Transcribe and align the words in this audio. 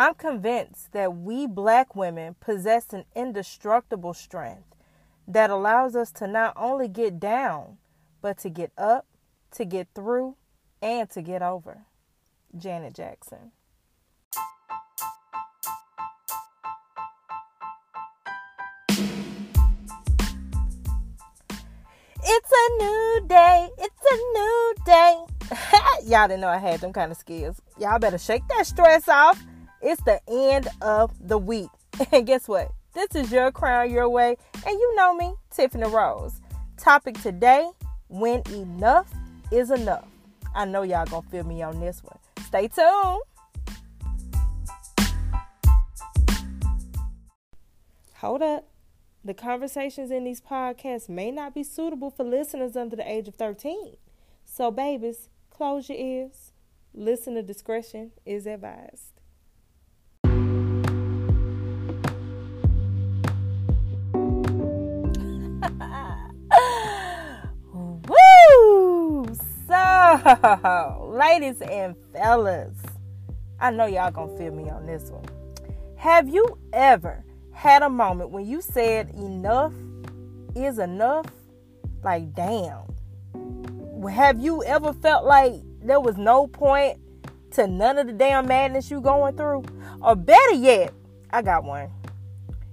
I'm 0.00 0.14
convinced 0.14 0.92
that 0.92 1.16
we 1.16 1.48
black 1.48 1.96
women 1.96 2.36
possess 2.38 2.92
an 2.92 3.04
indestructible 3.16 4.14
strength 4.14 4.76
that 5.26 5.50
allows 5.50 5.96
us 5.96 6.12
to 6.12 6.28
not 6.28 6.52
only 6.56 6.86
get 6.86 7.18
down, 7.18 7.78
but 8.22 8.38
to 8.38 8.48
get 8.48 8.70
up, 8.78 9.06
to 9.56 9.64
get 9.64 9.88
through, 9.96 10.36
and 10.80 11.10
to 11.10 11.20
get 11.20 11.42
over. 11.42 11.78
Janet 12.56 12.94
Jackson. 12.94 13.50
It's 22.22 22.52
a 22.52 22.84
new 22.84 23.26
day. 23.26 23.68
It's 23.78 24.04
a 24.12 24.16
new 24.38 24.74
day. 24.86 25.24
Y'all 26.04 26.28
didn't 26.28 26.42
know 26.42 26.48
I 26.48 26.58
had 26.58 26.80
them 26.80 26.92
kind 26.92 27.10
of 27.10 27.18
skills. 27.18 27.60
Y'all 27.80 27.98
better 27.98 28.18
shake 28.18 28.46
that 28.46 28.64
stress 28.64 29.08
off. 29.08 29.42
It's 29.80 30.02
the 30.02 30.20
end 30.28 30.68
of 30.80 31.12
the 31.20 31.38
week. 31.38 31.68
And 32.12 32.26
guess 32.26 32.46
what? 32.46 32.70
This 32.94 33.14
is 33.14 33.32
your 33.32 33.50
crown 33.50 33.90
your 33.90 34.08
way. 34.08 34.36
And 34.54 34.78
you 34.78 34.96
know 34.96 35.14
me, 35.14 35.34
Tiffany 35.50 35.88
Rose. 35.88 36.40
Topic 36.76 37.20
today 37.20 37.68
when 38.08 38.42
enough 38.52 39.12
is 39.50 39.70
enough. 39.70 40.06
I 40.54 40.64
know 40.64 40.82
y'all 40.82 41.06
gonna 41.06 41.26
feel 41.28 41.44
me 41.44 41.62
on 41.62 41.80
this 41.80 42.02
one. 42.04 42.18
Stay 42.46 42.68
tuned. 42.68 43.22
Hold 48.16 48.42
up. 48.42 48.68
The 49.24 49.34
conversations 49.34 50.10
in 50.10 50.24
these 50.24 50.40
podcasts 50.40 51.08
may 51.08 51.30
not 51.30 51.54
be 51.54 51.62
suitable 51.62 52.10
for 52.10 52.24
listeners 52.24 52.76
under 52.76 52.96
the 52.96 53.10
age 53.10 53.28
of 53.28 53.34
13. 53.34 53.96
So, 54.44 54.70
babies, 54.70 55.28
close 55.50 55.88
your 55.88 55.98
ears. 55.98 56.52
Listener 56.94 57.42
discretion 57.42 58.12
is 58.24 58.46
advised. 58.46 59.17
Ladies 71.00 71.60
and 71.62 71.94
fellas, 72.12 72.76
I 73.60 73.70
know 73.70 73.86
y'all 73.86 74.10
gonna 74.10 74.36
feel 74.36 74.52
me 74.52 74.68
on 74.68 74.86
this 74.86 75.10
one. 75.10 75.24
Have 75.96 76.28
you 76.28 76.58
ever 76.72 77.24
had 77.52 77.82
a 77.82 77.88
moment 77.88 78.30
when 78.30 78.46
you 78.46 78.60
said 78.60 79.10
enough 79.10 79.72
is 80.56 80.78
enough? 80.78 81.26
Like, 82.02 82.32
damn. 82.34 82.82
Have 84.10 84.40
you 84.40 84.64
ever 84.64 84.92
felt 84.92 85.24
like 85.24 85.54
there 85.82 86.00
was 86.00 86.16
no 86.16 86.46
point 86.46 86.98
to 87.52 87.66
none 87.66 87.98
of 87.98 88.06
the 88.06 88.12
damn 88.12 88.46
madness 88.46 88.90
you 88.90 89.00
going 89.00 89.36
through? 89.36 89.64
Or 90.00 90.16
better 90.16 90.54
yet, 90.54 90.92
I 91.30 91.42
got 91.42 91.64
one. 91.64 91.90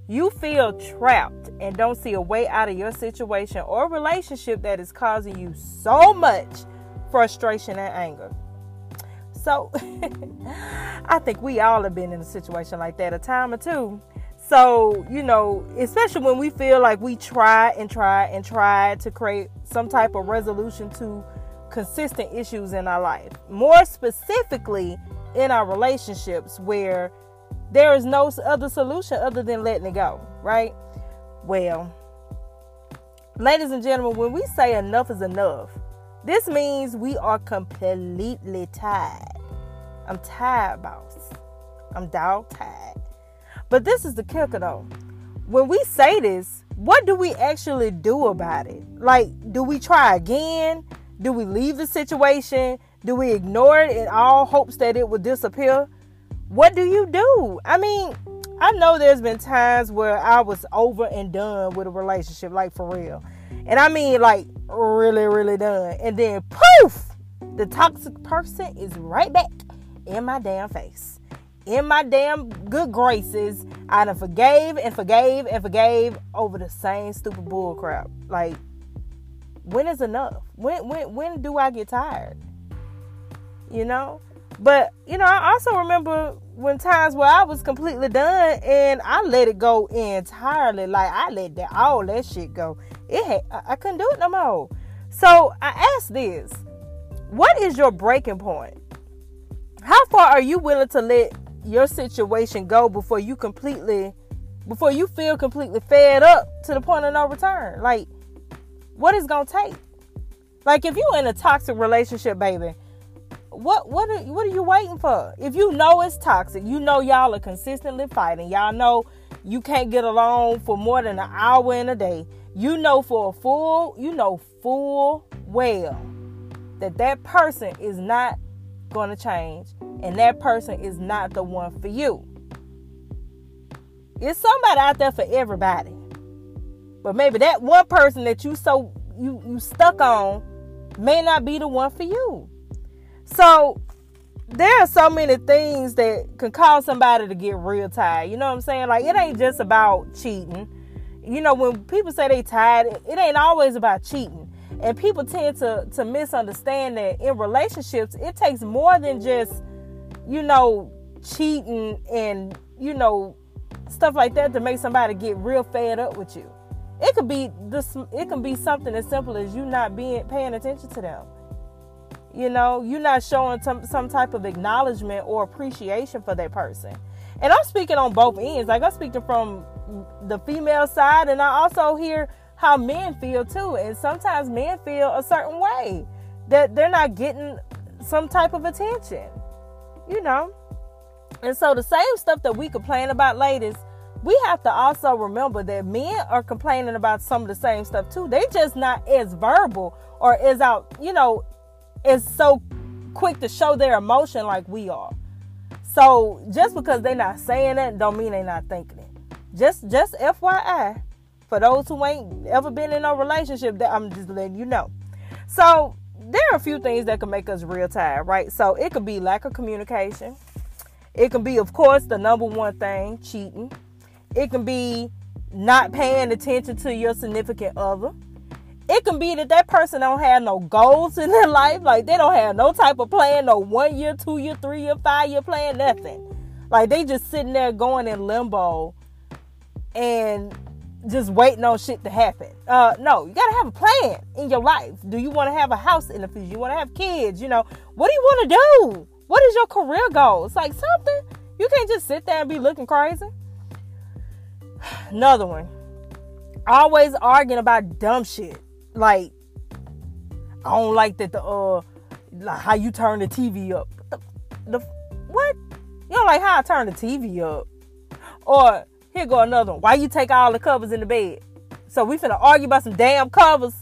You 0.07 0.29
feel 0.29 0.73
trapped 0.73 1.49
and 1.59 1.75
don't 1.75 1.97
see 1.97 2.13
a 2.13 2.21
way 2.21 2.47
out 2.47 2.69
of 2.69 2.77
your 2.77 2.91
situation 2.91 3.61
or 3.61 3.89
relationship 3.89 4.61
that 4.63 4.79
is 4.79 4.91
causing 4.91 5.37
you 5.37 5.53
so 5.55 6.13
much 6.13 6.65
frustration 7.11 7.77
and 7.77 7.93
anger. 7.93 8.33
So, 9.33 9.71
I 11.05 11.19
think 11.19 11.41
we 11.41 11.59
all 11.59 11.83
have 11.83 11.93
been 11.93 12.11
in 12.11 12.21
a 12.21 12.25
situation 12.25 12.79
like 12.79 12.97
that 12.97 13.13
a 13.13 13.19
time 13.19 13.53
or 13.53 13.57
two. 13.57 14.01
So, 14.37 15.05
you 15.09 15.23
know, 15.23 15.65
especially 15.77 16.21
when 16.21 16.37
we 16.37 16.49
feel 16.49 16.79
like 16.79 17.01
we 17.01 17.15
try 17.15 17.69
and 17.71 17.89
try 17.89 18.25
and 18.25 18.45
try 18.45 18.95
to 18.95 19.11
create 19.11 19.49
some 19.63 19.89
type 19.89 20.15
of 20.15 20.27
resolution 20.27 20.89
to 20.91 21.23
consistent 21.71 22.31
issues 22.33 22.73
in 22.73 22.87
our 22.87 23.01
life. 23.01 23.31
More 23.49 23.85
specifically, 23.85 24.97
in 25.35 25.51
our 25.51 25.65
relationships 25.65 26.59
where 26.59 27.11
there 27.71 27.93
is 27.93 28.05
no 28.05 28.31
other 28.45 28.69
solution 28.69 29.17
other 29.17 29.43
than 29.43 29.63
letting 29.63 29.85
it 29.85 29.93
go, 29.93 30.25
right? 30.41 30.73
Well, 31.43 31.93
ladies 33.37 33.71
and 33.71 33.83
gentlemen, 33.83 34.17
when 34.17 34.31
we 34.31 34.43
say 34.55 34.77
enough 34.77 35.11
is 35.11 35.21
enough, 35.21 35.69
this 36.25 36.47
means 36.47 36.95
we 36.95 37.17
are 37.17 37.39
completely 37.39 38.67
tired. 38.73 39.39
I'm 40.07 40.19
tired, 40.19 40.81
boss. 40.81 41.29
I'm 41.95 42.07
dog 42.07 42.49
tired. 42.49 42.97
But 43.69 43.85
this 43.85 44.05
is 44.05 44.15
the 44.15 44.23
kicker 44.23 44.59
though. 44.59 44.85
When 45.47 45.67
we 45.67 45.79
say 45.85 46.19
this, 46.19 46.63
what 46.75 47.05
do 47.05 47.15
we 47.15 47.33
actually 47.35 47.91
do 47.91 48.27
about 48.27 48.67
it? 48.67 48.83
Like, 48.97 49.27
do 49.51 49.63
we 49.63 49.79
try 49.79 50.15
again? 50.15 50.83
Do 51.21 51.31
we 51.31 51.45
leave 51.45 51.77
the 51.77 51.87
situation? 51.87 52.79
Do 53.05 53.15
we 53.15 53.31
ignore 53.31 53.79
it 53.79 53.95
in 53.95 54.07
all 54.07 54.45
hopes 54.45 54.77
that 54.77 54.97
it 54.97 55.07
will 55.07 55.19
disappear? 55.19 55.87
what 56.49 56.75
do 56.75 56.85
you 56.85 57.05
do? 57.07 57.59
I 57.65 57.77
mean, 57.77 58.15
I 58.59 58.71
know 58.73 58.97
there's 58.97 59.21
been 59.21 59.37
times 59.37 59.91
where 59.91 60.17
I 60.17 60.41
was 60.41 60.65
over 60.71 61.05
and 61.07 61.31
done 61.31 61.73
with 61.73 61.87
a 61.87 61.89
relationship, 61.89 62.51
like 62.51 62.73
for 62.73 62.95
real. 62.95 63.23
And 63.65 63.79
I 63.79 63.89
mean, 63.89 64.21
like, 64.21 64.47
really, 64.67 65.25
really 65.25 65.57
done. 65.57 65.97
And 66.01 66.17
then, 66.17 66.43
poof, 66.49 67.05
the 67.55 67.65
toxic 67.65 68.21
person 68.23 68.77
is 68.77 68.95
right 68.97 69.31
back 69.31 69.51
in 70.05 70.25
my 70.25 70.39
damn 70.39 70.69
face. 70.69 71.19
In 71.65 71.87
my 71.87 72.03
damn 72.03 72.49
good 72.49 72.91
graces. 72.91 73.65
I 73.89 74.05
done 74.05 74.17
forgave 74.17 74.77
and 74.77 74.93
forgave 74.93 75.47
and 75.47 75.63
forgave 75.63 76.17
over 76.33 76.57
the 76.57 76.69
same 76.69 77.13
stupid 77.13 77.45
bull 77.45 77.75
crap. 77.75 78.09
Like, 78.27 78.55
when 79.63 79.87
is 79.87 80.01
enough? 80.01 80.43
When 80.55 80.87
when 80.87 81.15
when 81.15 81.41
do 81.41 81.57
I 81.57 81.71
get 81.71 81.87
tired? 81.87 82.37
You 83.71 83.85
know? 83.85 84.21
But 84.59 84.93
you 85.07 85.17
know, 85.17 85.25
I 85.25 85.51
also 85.51 85.75
remember 85.77 86.35
when 86.55 86.77
times 86.77 87.15
where 87.15 87.29
I 87.29 87.43
was 87.43 87.61
completely 87.61 88.07
done 88.07 88.59
and 88.63 89.01
I 89.03 89.21
let 89.23 89.47
it 89.47 89.57
go 89.57 89.87
entirely. 89.87 90.87
Like 90.87 91.11
I 91.11 91.29
let 91.29 91.55
that 91.55 91.71
all 91.73 92.05
that 92.05 92.25
shit 92.25 92.53
go. 92.53 92.77
It 93.09 93.25
had, 93.25 93.41
I 93.67 93.75
couldn't 93.75 93.97
do 93.97 94.09
it 94.13 94.19
no 94.19 94.29
more. 94.29 94.69
So 95.09 95.51
I 95.61 95.95
asked 95.97 96.13
this: 96.13 96.51
What 97.29 97.61
is 97.61 97.77
your 97.77 97.91
breaking 97.91 98.39
point? 98.39 98.77
How 99.81 100.03
far 100.05 100.27
are 100.27 100.41
you 100.41 100.57
willing 100.57 100.87
to 100.89 101.01
let 101.01 101.33
your 101.65 101.87
situation 101.87 102.67
go 102.67 102.89
before 102.89 103.19
you 103.19 103.35
completely, 103.35 104.13
before 104.67 104.91
you 104.91 105.07
feel 105.07 105.37
completely 105.37 105.81
fed 105.81 106.23
up 106.23 106.47
to 106.63 106.73
the 106.73 106.81
point 106.81 107.05
of 107.05 107.13
no 107.13 107.27
return? 107.27 107.81
Like, 107.81 108.07
what 108.95 109.13
is 109.13 109.27
gonna 109.27 109.45
take? 109.45 109.75
Like 110.65 110.85
if 110.85 110.95
you're 110.95 111.17
in 111.17 111.27
a 111.27 111.33
toxic 111.33 111.77
relationship, 111.77 112.39
baby 112.39 112.73
what 113.59 113.89
what 113.89 114.09
are, 114.09 114.23
what 114.23 114.47
are 114.47 114.51
you 114.51 114.63
waiting 114.63 114.97
for? 114.97 115.33
If 115.37 115.55
you 115.55 115.71
know 115.71 116.01
it's 116.01 116.17
toxic, 116.17 116.63
you 116.65 116.79
know 116.79 116.99
y'all 116.99 117.33
are 117.33 117.39
consistently 117.39 118.07
fighting. 118.07 118.49
Y'all 118.49 118.73
know 118.73 119.03
you 119.43 119.61
can't 119.61 119.91
get 119.91 120.03
along 120.03 120.59
for 120.61 120.77
more 120.77 121.01
than 121.01 121.19
an 121.19 121.29
hour 121.31 121.73
in 121.73 121.89
a 121.89 121.95
day. 121.95 122.25
You 122.55 122.77
know 122.77 123.01
for 123.01 123.29
a 123.29 123.33
full, 123.33 123.95
you 123.99 124.13
know 124.13 124.37
full 124.61 125.27
well 125.45 125.99
that 126.79 126.97
that 126.97 127.23
person 127.23 127.73
is 127.79 127.97
not 127.97 128.37
going 128.89 129.09
to 129.09 129.15
change 129.15 129.69
and 130.03 130.17
that 130.17 130.39
person 130.39 130.79
is 130.79 130.99
not 130.99 131.33
the 131.33 131.43
one 131.43 131.79
for 131.81 131.87
you. 131.87 132.25
It's 134.21 134.39
somebody 134.39 134.79
out 134.79 134.97
there 134.97 135.11
for 135.11 135.25
everybody. 135.29 135.91
But 137.03 137.15
maybe 137.15 137.37
that 137.39 137.61
one 137.61 137.85
person 137.87 138.23
that 138.23 138.43
you 138.43 138.55
so 138.55 138.91
you 139.19 139.41
you 139.45 139.59
stuck 139.59 140.01
on 140.01 140.43
may 140.97 141.21
not 141.21 141.45
be 141.45 141.59
the 141.59 141.67
one 141.67 141.91
for 141.91 142.03
you. 142.03 142.49
So 143.25 143.81
there 144.47 144.81
are 144.81 144.87
so 144.87 145.09
many 145.09 145.37
things 145.37 145.95
that 145.95 146.37
can 146.37 146.51
cause 146.51 146.85
somebody 146.85 147.27
to 147.27 147.35
get 147.35 147.57
real 147.57 147.89
tired. 147.89 148.29
You 148.29 148.37
know 148.37 148.47
what 148.47 148.53
I'm 148.53 148.61
saying? 148.61 148.87
Like 148.87 149.03
it 149.03 149.15
ain't 149.15 149.37
just 149.37 149.59
about 149.59 150.13
cheating. 150.13 150.67
You 151.23 151.41
know, 151.41 151.55
when 151.55 151.83
people 151.85 152.11
say 152.11 152.27
they 152.27 152.43
tired, 152.43 152.87
it 153.09 153.17
ain't 153.17 153.37
always 153.37 153.75
about 153.75 154.03
cheating. 154.03 154.51
And 154.81 154.97
people 154.97 155.25
tend 155.25 155.57
to 155.57 155.87
to 155.95 156.05
misunderstand 156.05 156.97
that 156.97 157.19
in 157.21 157.37
relationships, 157.37 158.15
it 158.21 158.35
takes 158.35 158.61
more 158.61 158.99
than 158.99 159.21
just, 159.21 159.63
you 160.27 160.43
know, 160.43 160.91
cheating 161.23 161.99
and, 162.13 162.57
you 162.79 162.93
know, 162.93 163.35
stuff 163.89 164.13
like 164.15 164.35
that 164.35 164.53
to 164.53 164.59
make 164.59 164.77
somebody 164.77 165.15
get 165.15 165.37
real 165.37 165.63
fed 165.63 165.97
up 165.97 166.17
with 166.17 166.35
you. 166.35 166.49
It 167.01 167.15
could 167.15 167.27
be 167.27 167.49
this 167.63 167.97
it 168.13 168.29
can 168.29 168.41
be 168.41 168.55
something 168.55 168.93
as 168.93 169.07
simple 169.07 169.35
as 169.35 169.55
you 169.55 169.65
not 169.65 169.95
being 169.95 170.23
paying 170.25 170.53
attention 170.53 170.89
to 170.89 171.01
them 171.01 171.25
you 172.35 172.49
know, 172.49 172.81
you're 172.81 172.99
not 172.99 173.23
showing 173.23 173.61
some, 173.61 173.85
some 173.85 174.09
type 174.09 174.33
of 174.33 174.45
acknowledgement 174.45 175.25
or 175.27 175.43
appreciation 175.43 176.21
for 176.21 176.35
that 176.35 176.51
person. 176.51 176.95
And 177.41 177.51
I'm 177.51 177.63
speaking 177.63 177.97
on 177.97 178.13
both 178.13 178.37
ends. 178.37 178.67
Like 178.67 178.83
I'm 178.83 178.91
speaking 178.91 179.21
from 179.21 179.65
the 180.27 180.39
female 180.39 180.87
side, 180.87 181.29
and 181.29 181.41
I 181.41 181.47
also 181.47 181.95
hear 181.95 182.29
how 182.55 182.77
men 182.77 183.15
feel 183.15 183.45
too. 183.45 183.75
And 183.75 183.95
sometimes 183.95 184.49
men 184.49 184.79
feel 184.85 185.13
a 185.13 185.23
certain 185.23 185.59
way 185.59 186.05
that 186.47 186.75
they're 186.75 186.89
not 186.89 187.15
getting 187.15 187.57
some 188.01 188.27
type 188.27 188.53
of 188.53 188.65
attention, 188.65 189.27
you 190.09 190.21
know. 190.21 190.53
And 191.41 191.55
so 191.55 191.73
the 191.73 191.83
same 191.83 192.17
stuff 192.17 192.41
that 192.43 192.55
we 192.55 192.69
complain 192.69 193.09
about, 193.09 193.37
ladies, 193.37 193.75
we 194.23 194.39
have 194.47 194.63
to 194.63 194.71
also 194.71 195.15
remember 195.15 195.61
that 195.63 195.85
men 195.85 196.17
are 196.29 196.41
complaining 196.41 196.95
about 196.95 197.21
some 197.21 197.43
of 197.43 197.47
the 197.47 197.55
same 197.55 197.85
stuff 197.85 198.09
too. 198.09 198.27
They 198.27 198.43
just 198.51 198.75
not 198.75 199.07
as 199.07 199.33
verbal 199.33 199.95
or 200.19 200.41
as 200.41 200.61
out, 200.61 200.95
you 201.01 201.13
know, 201.13 201.43
is 202.07 202.23
so 202.35 202.61
quick 203.13 203.39
to 203.39 203.47
show 203.47 203.75
their 203.75 203.97
emotion 203.97 204.45
like 204.45 204.67
we 204.67 204.89
are. 204.89 205.11
So 205.93 206.45
just 206.53 206.75
because 206.75 207.01
they're 207.01 207.15
not 207.15 207.39
saying 207.39 207.77
it, 207.77 207.97
don't 207.97 208.17
mean 208.17 208.31
they're 208.31 208.43
not 208.43 208.65
thinking 208.67 208.99
it. 208.99 209.07
Just 209.55 209.87
just 209.89 210.13
FYI, 210.15 211.01
for 211.47 211.59
those 211.59 211.87
who 211.87 212.03
ain't 212.05 212.47
ever 212.47 212.69
been 212.69 212.91
in 212.91 213.05
a 213.05 213.15
relationship, 213.15 213.77
that 213.77 213.91
I'm 213.91 214.11
just 214.13 214.29
letting 214.29 214.55
you 214.55 214.65
know. 214.65 214.91
So 215.47 215.95
there 216.19 216.41
are 216.51 216.57
a 216.57 216.59
few 216.59 216.79
things 216.79 217.05
that 217.05 217.19
can 217.19 217.29
make 217.29 217.47
us 217.47 217.63
real 217.63 217.87
tired, 217.87 218.23
right? 218.23 218.51
So 218.51 218.75
it 218.75 218.91
could 218.91 219.05
be 219.05 219.19
lack 219.19 219.45
of 219.45 219.53
communication. 219.53 220.35
It 221.13 221.31
can 221.31 221.43
be, 221.43 221.57
of 221.57 221.71
course, 221.71 222.03
the 222.03 222.17
number 222.17 222.45
one 222.45 222.77
thing, 222.77 223.19
cheating. 223.19 223.71
It 224.35 224.51
can 224.51 224.65
be 224.65 225.09
not 225.53 225.93
paying 225.93 226.31
attention 226.31 226.75
to 226.77 226.93
your 226.93 227.13
significant 227.13 227.77
other. 227.77 228.11
It 228.87 229.03
can 229.03 229.17
be 229.17 229.33
that 229.35 229.49
that 229.49 229.67
person 229.67 230.01
don't 230.01 230.19
have 230.19 230.43
no 230.43 230.59
goals 230.59 231.17
in 231.17 231.31
their 231.31 231.47
life, 231.47 231.81
like 231.81 232.05
they 232.05 232.17
don't 232.17 232.33
have 232.35 232.55
no 232.55 232.71
type 232.71 232.99
of 232.99 233.09
plan, 233.09 233.45
no 233.45 233.57
one 233.57 233.97
year, 233.97 234.15
two 234.15 234.37
year, 234.37 234.55
three 234.55 234.83
year, 234.83 234.95
five 235.03 235.29
year 235.29 235.41
plan, 235.41 235.77
nothing. 235.77 236.35
Like 236.69 236.89
they 236.89 237.03
just 237.03 237.31
sitting 237.31 237.53
there 237.53 237.71
going 237.71 238.07
in 238.07 238.27
limbo 238.27 238.93
and 239.95 240.55
just 241.07 241.31
waiting 241.31 241.63
on 241.63 241.77
shit 241.79 242.03
to 242.03 242.09
happen. 242.09 242.51
Uh, 242.67 242.95
no, 242.99 243.25
you 243.25 243.33
gotta 243.33 243.55
have 243.57 243.67
a 243.67 243.71
plan 243.71 244.23
in 244.37 244.49
your 244.49 244.61
life. 244.61 244.93
Do 245.09 245.17
you 245.17 245.31
want 245.31 245.47
to 245.49 245.59
have 245.59 245.71
a 245.71 245.75
house 245.75 246.09
in 246.09 246.21
the 246.21 246.27
future? 246.27 246.47
You 246.47 246.59
want 246.59 246.73
to 246.73 246.77
have 246.77 246.93
kids? 246.93 247.41
You 247.41 247.47
know, 247.47 247.63
what 247.95 248.07
do 248.07 248.13
you 248.13 248.21
want 248.21 248.49
to 248.49 248.55
do? 248.55 249.07
What 249.27 249.43
is 249.43 249.55
your 249.55 249.67
career 249.67 250.09
goal? 250.11 250.45
It's 250.45 250.55
like 250.55 250.73
something 250.73 251.39
you 251.57 251.67
can't 251.73 251.89
just 251.89 252.07
sit 252.07 252.25
there 252.25 252.41
and 252.41 252.49
be 252.49 252.59
looking 252.59 252.85
crazy. 252.85 253.25
Another 255.09 255.47
one, 255.47 255.67
always 256.67 257.15
arguing 257.15 257.59
about 257.59 257.97
dumb 257.97 258.23
shit. 258.23 258.59
Like, 258.95 259.33
I 260.63 260.69
don't 260.69 260.95
like 260.95 261.17
that 261.17 261.31
the 261.33 261.43
uh, 261.43 261.81
like 262.31 262.59
how 262.59 262.75
you 262.75 262.91
turn 262.91 263.19
the 263.19 263.27
TV 263.27 263.73
up. 263.73 263.89
The, 264.65 264.79
what? 265.27 265.55
You 266.09 266.15
don't 266.15 266.25
like 266.25 266.41
how 266.41 266.59
I 266.59 266.61
turn 266.61 266.87
the 266.87 266.93
TV 266.93 267.41
up, 267.41 267.67
or 268.45 268.85
here 269.13 269.25
go 269.25 269.41
another 269.41 269.73
one. 269.73 269.81
Why 269.81 269.93
you 269.95 270.07
take 270.07 270.31
all 270.31 270.51
the 270.51 270.59
covers 270.59 270.91
in 270.91 271.01
the 271.01 271.05
bed? 271.05 271.41
So 271.87 272.03
we 272.03 272.17
finna 272.17 272.37
argue 272.41 272.67
about 272.67 272.83
some 272.83 272.95
damn 272.95 273.29
covers. 273.29 273.73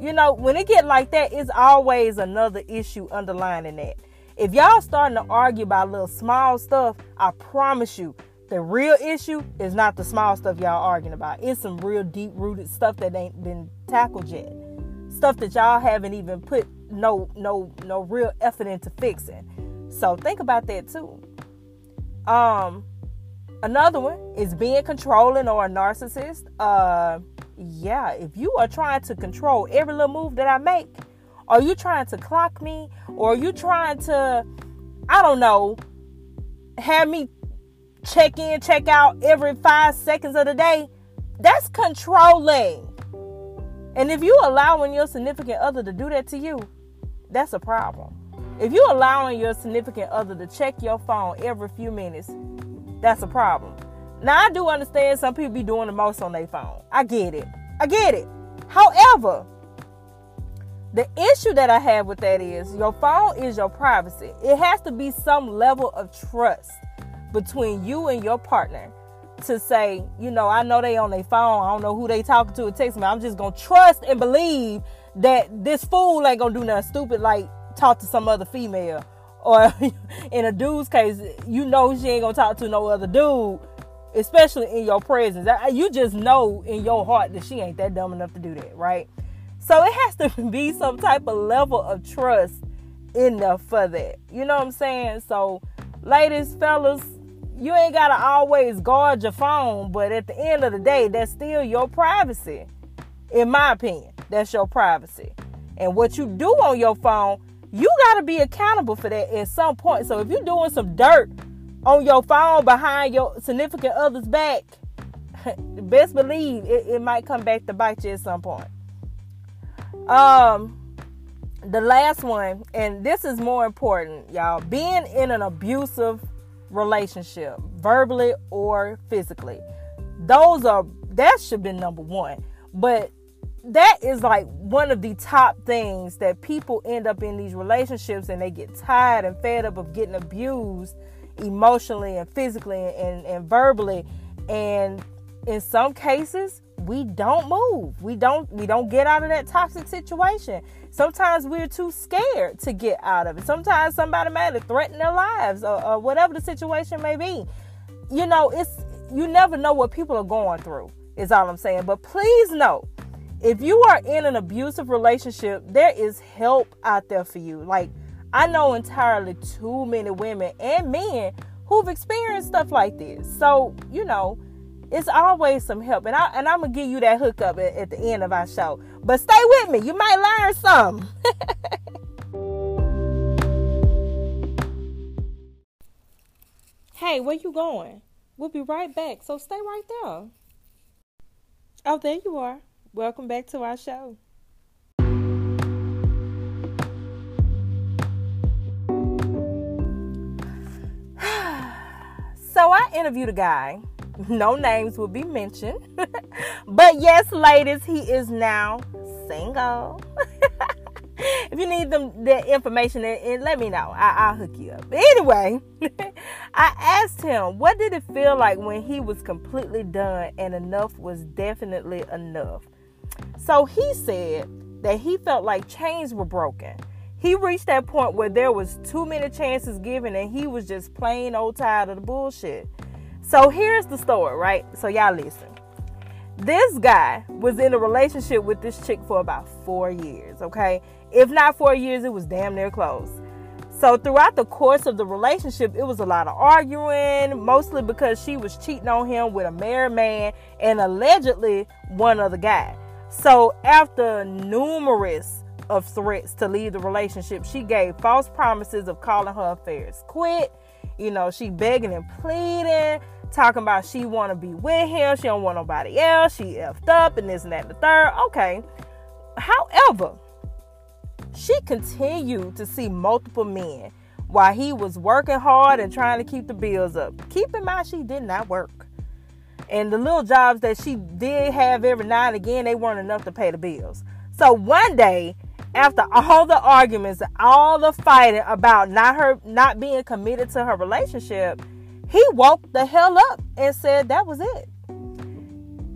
You 0.00 0.12
know, 0.12 0.32
when 0.32 0.56
it 0.56 0.66
get 0.66 0.86
like 0.86 1.10
that, 1.10 1.32
it's 1.32 1.50
always 1.54 2.18
another 2.18 2.62
issue 2.68 3.08
underlining 3.10 3.76
that. 3.76 3.96
If 4.36 4.54
y'all 4.54 4.80
starting 4.80 5.16
to 5.16 5.24
argue 5.28 5.64
about 5.64 5.90
little 5.90 6.08
small 6.08 6.58
stuff, 6.58 6.96
I 7.16 7.30
promise 7.32 7.98
you, 7.98 8.14
the 8.52 8.60
real 8.60 8.96
issue 9.02 9.42
is 9.58 9.74
not 9.74 9.96
the 9.96 10.04
small 10.04 10.36
stuff 10.36 10.60
y'all 10.60 10.84
arguing 10.84 11.14
about. 11.14 11.42
It's 11.42 11.62
some 11.62 11.78
real 11.78 12.04
deep 12.04 12.32
rooted 12.34 12.68
stuff 12.68 12.98
that 12.98 13.14
ain't 13.14 13.42
been 13.42 13.70
tackled 13.88 14.28
yet. 14.28 14.52
Stuff 15.08 15.38
that 15.38 15.54
y'all 15.54 15.80
haven't 15.80 16.12
even 16.12 16.42
put 16.42 16.66
no 16.90 17.30
no 17.34 17.72
no 17.86 18.02
real 18.02 18.30
effort 18.42 18.66
into 18.66 18.90
fixing. 19.00 19.88
So 19.88 20.16
think 20.16 20.40
about 20.40 20.66
that 20.66 20.86
too. 20.86 21.22
Um 22.26 22.84
Another 23.62 24.00
one 24.00 24.18
is 24.36 24.54
being 24.54 24.82
controlling 24.82 25.48
or 25.48 25.66
a 25.66 25.68
narcissist. 25.68 26.48
Uh, 26.58 27.20
yeah, 27.56 28.10
if 28.10 28.36
you 28.36 28.52
are 28.56 28.66
trying 28.66 29.02
to 29.02 29.14
control 29.14 29.68
every 29.70 29.94
little 29.94 30.12
move 30.12 30.34
that 30.34 30.48
I 30.48 30.58
make, 30.58 30.88
are 31.46 31.62
you 31.62 31.76
trying 31.76 32.06
to 32.06 32.16
clock 32.16 32.60
me, 32.60 32.88
or 33.06 33.34
are 33.34 33.36
you 33.36 33.52
trying 33.52 33.98
to, 34.00 34.44
I 35.08 35.22
don't 35.22 35.38
know, 35.38 35.76
have 36.78 37.08
me 37.08 37.28
check 38.04 38.38
in, 38.38 38.60
check 38.60 38.88
out 38.88 39.22
every 39.22 39.54
five 39.54 39.94
seconds 39.94 40.36
of 40.36 40.46
the 40.46 40.54
day? 40.54 40.88
That's 41.40 41.68
controlling. 41.68 42.88
And 43.94 44.10
if 44.10 44.22
you're 44.22 44.44
allowing 44.44 44.94
your 44.94 45.06
significant 45.06 45.58
other 45.58 45.82
to 45.82 45.92
do 45.92 46.08
that 46.08 46.26
to 46.28 46.38
you, 46.38 46.60
that's 47.30 47.52
a 47.52 47.60
problem. 47.60 48.14
If 48.60 48.72
you're 48.72 48.90
allowing 48.90 49.40
your 49.40 49.54
significant 49.54 50.10
other 50.10 50.34
to 50.34 50.46
check 50.46 50.82
your 50.82 50.98
phone 50.98 51.36
every 51.42 51.68
few 51.68 51.90
minutes, 51.90 52.30
that's 53.00 53.22
a 53.22 53.26
problem. 53.26 53.74
Now 54.22 54.38
I 54.38 54.50
do 54.50 54.68
understand 54.68 55.18
some 55.18 55.34
people 55.34 55.52
be 55.52 55.62
doing 55.62 55.86
the 55.86 55.92
most 55.92 56.22
on 56.22 56.32
their 56.32 56.46
phone. 56.46 56.82
I 56.90 57.04
get 57.04 57.34
it. 57.34 57.46
I 57.80 57.86
get 57.86 58.14
it. 58.14 58.28
However, 58.68 59.44
the 60.94 61.08
issue 61.32 61.54
that 61.54 61.70
I 61.70 61.78
have 61.78 62.06
with 62.06 62.20
that 62.20 62.40
is 62.40 62.74
your 62.74 62.92
phone 62.92 63.36
is 63.42 63.56
your 63.56 63.68
privacy. 63.68 64.30
It 64.44 64.56
has 64.58 64.80
to 64.82 64.92
be 64.92 65.10
some 65.10 65.48
level 65.48 65.90
of 65.90 66.10
trust 66.30 66.70
between 67.32 67.84
you 67.84 68.08
and 68.08 68.22
your 68.22 68.38
partner 68.38 68.90
to 69.44 69.58
say, 69.58 70.04
you 70.20 70.30
know, 70.30 70.48
I 70.48 70.62
know 70.62 70.80
they 70.80 70.96
on 70.96 71.10
their 71.10 71.24
phone. 71.24 71.64
I 71.64 71.70
don't 71.70 71.82
know 71.82 71.96
who 71.96 72.08
they 72.08 72.22
talking 72.22 72.54
to 72.54 72.64
or 72.64 72.72
text 72.72 72.96
me. 72.96 73.04
I'm 73.04 73.20
just 73.20 73.36
gonna 73.36 73.56
trust 73.56 74.04
and 74.04 74.18
believe 74.18 74.82
that 75.16 75.64
this 75.64 75.84
fool 75.84 76.26
ain't 76.26 76.38
gonna 76.38 76.54
do 76.54 76.64
nothing 76.64 76.88
stupid 76.88 77.20
like 77.20 77.48
talk 77.76 77.98
to 78.00 78.06
some 78.06 78.28
other 78.28 78.44
female 78.44 79.04
or 79.44 79.74
in 80.30 80.44
a 80.44 80.52
dude's 80.52 80.88
case, 80.88 81.18
you 81.48 81.64
know 81.64 81.98
she 81.98 82.08
ain't 82.08 82.22
gonna 82.22 82.34
talk 82.34 82.56
to 82.58 82.68
no 82.68 82.86
other 82.86 83.08
dude, 83.08 83.58
especially 84.14 84.70
in 84.70 84.84
your 84.84 85.00
presence. 85.00 85.48
You 85.72 85.90
just 85.90 86.14
know 86.14 86.62
in 86.64 86.84
your 86.84 87.04
heart 87.04 87.32
that 87.32 87.44
she 87.44 87.60
ain't 87.60 87.76
that 87.78 87.94
dumb 87.94 88.12
enough 88.12 88.32
to 88.34 88.38
do 88.38 88.54
that, 88.54 88.76
right? 88.76 89.08
So 89.58 89.82
it 89.82 89.92
has 89.92 90.32
to 90.32 90.42
be 90.50 90.72
some 90.72 90.98
type 90.98 91.26
of 91.26 91.36
level 91.36 91.80
of 91.80 92.08
trust 92.08 92.54
enough 93.14 93.62
for 93.62 93.88
that. 93.88 94.16
You 94.30 94.44
know 94.44 94.56
what 94.56 94.66
I'm 94.66 94.72
saying? 94.72 95.22
So, 95.26 95.60
ladies, 96.02 96.54
fellas, 96.54 97.02
you 97.62 97.74
ain't 97.74 97.94
gotta 97.94 98.22
always 98.22 98.80
guard 98.80 99.22
your 99.22 99.32
phone, 99.32 99.92
but 99.92 100.12
at 100.12 100.26
the 100.26 100.38
end 100.38 100.64
of 100.64 100.72
the 100.72 100.78
day, 100.78 101.08
that's 101.08 101.32
still 101.32 101.62
your 101.62 101.88
privacy. 101.88 102.66
In 103.30 103.50
my 103.50 103.72
opinion, 103.72 104.12
that's 104.30 104.52
your 104.52 104.66
privacy. 104.66 105.32
And 105.76 105.96
what 105.96 106.18
you 106.18 106.26
do 106.26 106.48
on 106.48 106.78
your 106.78 106.96
phone 106.96 107.40
you 107.72 107.88
got 108.04 108.14
to 108.16 108.22
be 108.22 108.36
accountable 108.36 108.94
for 108.94 109.08
that 109.08 109.30
at 109.30 109.48
some 109.48 109.76
point. 109.76 110.06
So 110.06 110.20
if 110.20 110.28
you're 110.28 110.42
doing 110.42 110.70
some 110.70 110.94
dirt 110.94 111.30
on 111.84 112.04
your 112.04 112.22
phone 112.22 112.64
behind 112.64 113.14
your 113.14 113.40
significant 113.40 113.94
other's 113.94 114.26
back, 114.26 114.64
best 115.58 116.14
believe 116.14 116.64
it, 116.64 116.86
it 116.86 117.02
might 117.02 117.26
come 117.26 117.40
back 117.40 117.66
to 117.66 117.72
bite 117.72 118.04
you 118.04 118.10
at 118.10 118.20
some 118.20 118.42
point. 118.42 118.66
Um, 120.06 120.78
the 121.64 121.80
last 121.80 122.22
one, 122.22 122.62
and 122.74 123.04
this 123.04 123.24
is 123.24 123.40
more 123.40 123.64
important, 123.64 124.30
y'all. 124.30 124.60
Being 124.60 125.06
in 125.06 125.30
an 125.30 125.40
abusive 125.40 126.20
relationship, 126.72 127.58
verbally 127.76 128.34
or 128.50 128.98
physically, 129.08 129.60
those 130.26 130.64
are 130.64 130.86
that 131.10 131.38
should 131.40 131.62
be 131.62 131.72
number 131.72 132.02
one. 132.02 132.44
But 132.74 133.10
that 133.64 133.98
is 134.02 134.22
like 134.22 134.46
one 134.46 134.90
of 134.90 135.02
the 135.02 135.14
top 135.14 135.64
things 135.64 136.16
that 136.16 136.40
people 136.40 136.82
end 136.84 137.06
up 137.06 137.22
in 137.22 137.36
these 137.36 137.54
relationships 137.54 138.28
and 138.28 138.42
they 138.42 138.50
get 138.50 138.74
tired 138.74 139.24
and 139.24 139.36
fed 139.40 139.64
up 139.64 139.76
of 139.76 139.92
getting 139.92 140.16
abused 140.16 140.96
emotionally 141.38 142.16
and 142.16 142.28
physically 142.30 142.92
and, 142.96 143.24
and 143.24 143.48
verbally 143.48 144.04
and 144.48 145.02
in 145.46 145.60
some 145.60 145.94
cases 145.94 146.60
we 146.86 147.04
don't 147.04 147.48
move. 147.48 148.00
We 148.02 148.16
don't 148.16 148.50
we 148.52 148.66
don't 148.66 148.88
get 148.88 149.06
out 149.06 149.22
of 149.22 149.28
that 149.30 149.46
toxic 149.46 149.86
situation. 149.86 150.62
Sometimes 150.90 151.46
we're 151.46 151.68
too 151.68 151.90
scared 151.90 152.58
to 152.60 152.72
get 152.72 152.98
out 153.02 153.26
of 153.26 153.38
it. 153.38 153.46
Sometimes 153.46 153.94
somebody 153.94 154.30
might 154.30 154.54
have 154.54 154.64
threatened 154.64 155.00
their 155.00 155.12
lives 155.12 155.64
or, 155.64 155.84
or 155.84 155.98
whatever 155.98 156.34
the 156.34 156.40
situation 156.40 157.00
may 157.00 157.16
be. 157.16 157.44
You 158.10 158.26
know 158.26 158.50
it's 158.50 158.84
you 159.12 159.26
never 159.26 159.56
know 159.56 159.72
what 159.72 159.90
people 159.90 160.16
are 160.16 160.24
going 160.24 160.60
through 160.62 160.90
is 161.16 161.30
all 161.32 161.48
i'm 161.48 161.56
saying. 161.56 161.84
But 161.84 162.02
please 162.02 162.50
know 162.50 162.88
if 163.42 163.60
you 163.60 163.80
are 163.82 163.98
in 164.06 164.24
an 164.24 164.36
abusive 164.36 164.88
relationship, 164.88 165.64
there 165.66 165.92
is 165.96 166.20
help 166.20 166.76
out 166.84 167.08
there 167.08 167.24
for 167.24 167.38
you. 167.38 167.62
Like, 167.62 167.90
I 168.32 168.46
know 168.46 168.74
entirely 168.74 169.34
too 169.34 169.84
many 169.84 170.10
women 170.10 170.52
and 170.60 170.92
men 170.92 171.32
who've 171.66 171.88
experienced 171.88 172.48
stuff 172.48 172.70
like 172.70 172.98
this. 172.98 173.26
So, 173.38 173.74
you 173.90 174.04
know, 174.04 174.38
it's 174.92 175.08
always 175.08 175.64
some 175.64 175.80
help. 175.80 176.04
And, 176.06 176.14
I, 176.14 176.30
and 176.34 176.46
I'm 176.46 176.62
to 176.62 176.68
give 176.68 176.86
you 176.88 177.00
that 177.00 177.18
hookup 177.18 177.58
at, 177.58 177.74
at 177.74 177.90
the 177.90 177.98
end 177.98 178.22
of 178.22 178.32
our 178.32 178.46
show. 178.46 178.78
But 179.02 179.18
stay 179.20 179.40
with 179.44 179.70
me, 179.70 179.80
you 179.80 179.96
might 179.96 180.16
learn 180.18 180.54
some. 180.54 181.08
hey, 186.94 187.20
where 187.20 187.36
you 187.36 187.52
going? 187.52 188.02
We'll 188.36 188.50
be 188.50 188.60
right 188.60 188.94
back, 188.94 189.22
so 189.22 189.38
stay 189.38 189.56
right 189.56 189.82
there. 189.88 190.24
Oh, 191.86 191.98
there 192.00 192.18
you 192.24 192.36
are. 192.36 192.58
Welcome 192.92 193.26
back 193.26 193.46
to 193.48 193.62
our 193.62 193.78
show. 193.78 194.18
so 202.52 202.70
I 202.70 202.90
interviewed 202.94 203.30
a 203.30 203.32
guy. 203.32 203.80
No 204.28 204.56
names 204.56 204.98
will 204.98 205.08
be 205.08 205.24
mentioned. 205.24 205.88
but 206.66 207.00
yes, 207.00 207.30
ladies, 207.32 207.84
he 207.84 208.00
is 208.00 208.30
now 208.30 208.80
single. 209.28 210.02
if 211.16 211.58
you 211.58 211.66
need 211.66 211.90
them 211.90 212.24
the 212.24 212.52
information, 212.52 213.04
and 213.04 213.42
let 213.42 213.58
me 213.58 213.70
know. 213.70 213.92
I, 213.94 214.32
will 214.32 214.46
hook 214.46 214.58
you 214.58 214.72
up. 214.72 214.86
Anyway, 214.92 215.60
I 216.54 216.74
asked 216.78 217.22
him, 217.22 217.58
what 217.58 217.78
did 217.78 217.92
it 217.92 218.02
feel 218.12 218.36
like 218.36 218.58
when 218.58 218.82
he 218.82 219.00
was 219.00 219.22
completely 219.22 219.82
done 219.82 220.32
and 220.38 220.54
enough 220.54 220.98
was 220.98 221.20
definitely 221.20 222.04
enough? 222.12 222.62
So 223.38 223.64
he 223.64 223.94
said 223.94 224.48
that 224.82 225.00
he 225.00 225.16
felt 225.18 225.44
like 225.44 225.68
chains 225.68 226.14
were 226.14 226.24
broken. 226.24 226.76
He 227.18 227.36
reached 227.36 227.66
that 227.66 227.86
point 227.86 228.14
where 228.14 228.28
there 228.28 228.50
was 228.50 228.78
too 228.84 229.06
many 229.06 229.30
chances 229.30 229.78
given 229.78 230.16
and 230.16 230.36
he 230.36 230.46
was 230.48 230.66
just 230.66 230.92
plain 230.92 231.36
old 231.36 231.56
tired 231.56 231.88
of 231.88 231.96
the 231.96 232.02
bullshit. 232.02 232.68
So 233.22 233.48
here's 233.48 233.86
the 233.86 233.96
story, 233.96 234.36
right? 234.36 234.66
So 234.76 234.88
y'all 234.88 235.14
listen. 235.14 235.48
This 236.38 236.78
guy 236.78 237.24
was 237.28 237.58
in 237.58 237.72
a 237.72 237.78
relationship 237.78 238.42
with 238.42 238.60
this 238.60 238.84
chick 238.84 239.00
for 239.06 239.20
about 239.20 239.48
four 239.64 239.90
years, 239.90 240.42
okay? 240.42 240.82
If 241.12 241.30
not 241.30 241.56
four 241.56 241.74
years, 241.74 242.04
it 242.04 242.12
was 242.12 242.26
damn 242.26 242.54
near 242.54 242.70
close. 242.70 243.08
So 243.70 243.96
throughout 243.96 244.36
the 244.36 244.44
course 244.44 244.86
of 244.86 244.96
the 244.96 245.06
relationship, 245.06 245.74
it 245.76 245.84
was 245.84 246.00
a 246.00 246.06
lot 246.06 246.26
of 246.26 246.36
arguing, 246.36 247.42
mostly 247.42 247.80
because 247.80 248.22
she 248.22 248.36
was 248.36 248.56
cheating 248.58 248.88
on 248.88 249.08
him 249.08 249.32
with 249.32 249.46
a 249.46 249.52
married 249.52 249.92
man 249.92 250.32
and 250.60 250.80
allegedly 250.80 251.66
one 251.88 252.20
other 252.20 252.36
guy. 252.36 252.76
So 253.08 253.54
after 253.64 254.24
numerous 254.24 255.44
of 255.70 255.86
threats 255.86 256.34
to 256.34 256.48
leave 256.48 256.72
the 256.72 256.80
relationship, 256.80 257.44
she 257.44 257.62
gave 257.62 257.96
false 257.98 258.28
promises 258.28 258.88
of 258.88 259.00
calling 259.00 259.34
her 259.34 259.52
affairs 259.52 260.02
quit. 260.06 260.52
You 260.98 261.10
know, 261.10 261.30
she 261.30 261.50
begging 261.50 261.92
and 261.94 262.04
pleading, 262.20 263.00
talking 263.32 263.62
about 263.62 263.84
she 263.84 264.04
want 264.04 264.30
to 264.30 264.36
be 264.36 264.54
with 264.54 264.88
him, 264.88 265.16
she 265.16 265.22
don't 265.22 265.42
want 265.42 265.56
nobody 265.56 265.98
else, 265.98 266.36
she 266.36 266.54
effed 266.54 266.88
up 266.88 267.16
and 267.16 267.28
this 267.28 267.44
and 267.44 267.52
that 267.52 267.62
and 267.62 267.70
the 267.70 267.74
third. 267.74 268.12
Okay. 268.26 268.62
However, 269.36 270.14
she 271.34 271.58
continued 271.62 272.56
to 272.56 272.66
see 272.66 272.88
multiple 272.88 273.44
men 273.44 273.90
while 274.28 274.52
he 274.52 274.72
was 274.72 274.98
working 274.98 275.38
hard 275.38 275.80
and 275.80 275.92
trying 275.92 276.18
to 276.18 276.24
keep 276.24 276.46
the 276.46 276.54
bills 276.54 276.96
up. 276.96 277.28
Keep 277.30 277.54
in 277.54 277.64
mind, 277.64 277.86
she 277.86 278.02
did 278.02 278.22
not 278.22 278.48
work. 278.48 278.86
And 279.68 279.92
the 279.92 279.98
little 279.98 280.22
jobs 280.22 280.60
that 280.60 280.76
she 280.82 280.96
did 280.96 281.52
have 281.52 281.84
every 281.84 282.04
now 282.04 282.26
and 282.26 282.36
again, 282.36 282.64
they 282.64 282.74
weren't 282.74 283.00
enough 283.00 283.24
to 283.24 283.32
pay 283.32 283.50
the 283.50 283.58
bills. 283.58 284.04
So 284.32 284.52
one 284.52 284.96
day, 284.96 285.34
after 285.74 286.04
all 286.12 286.46
the 286.46 286.60
arguments, 286.60 287.22
all 287.38 287.78
the 287.78 287.92
fighting 287.92 288.42
about 288.46 288.90
not 288.90 289.16
her 289.16 289.38
not 289.44 289.80
being 289.80 290.02
committed 290.04 290.50
to 290.50 290.64
her 290.64 290.76
relationship, 290.76 291.62
he 292.10 292.22
woke 292.32 292.70
the 292.72 292.84
hell 292.84 293.18
up 293.18 293.40
and 293.56 293.74
said 293.74 294.08
that 294.08 294.26
was 294.26 294.40
it. 294.40 294.68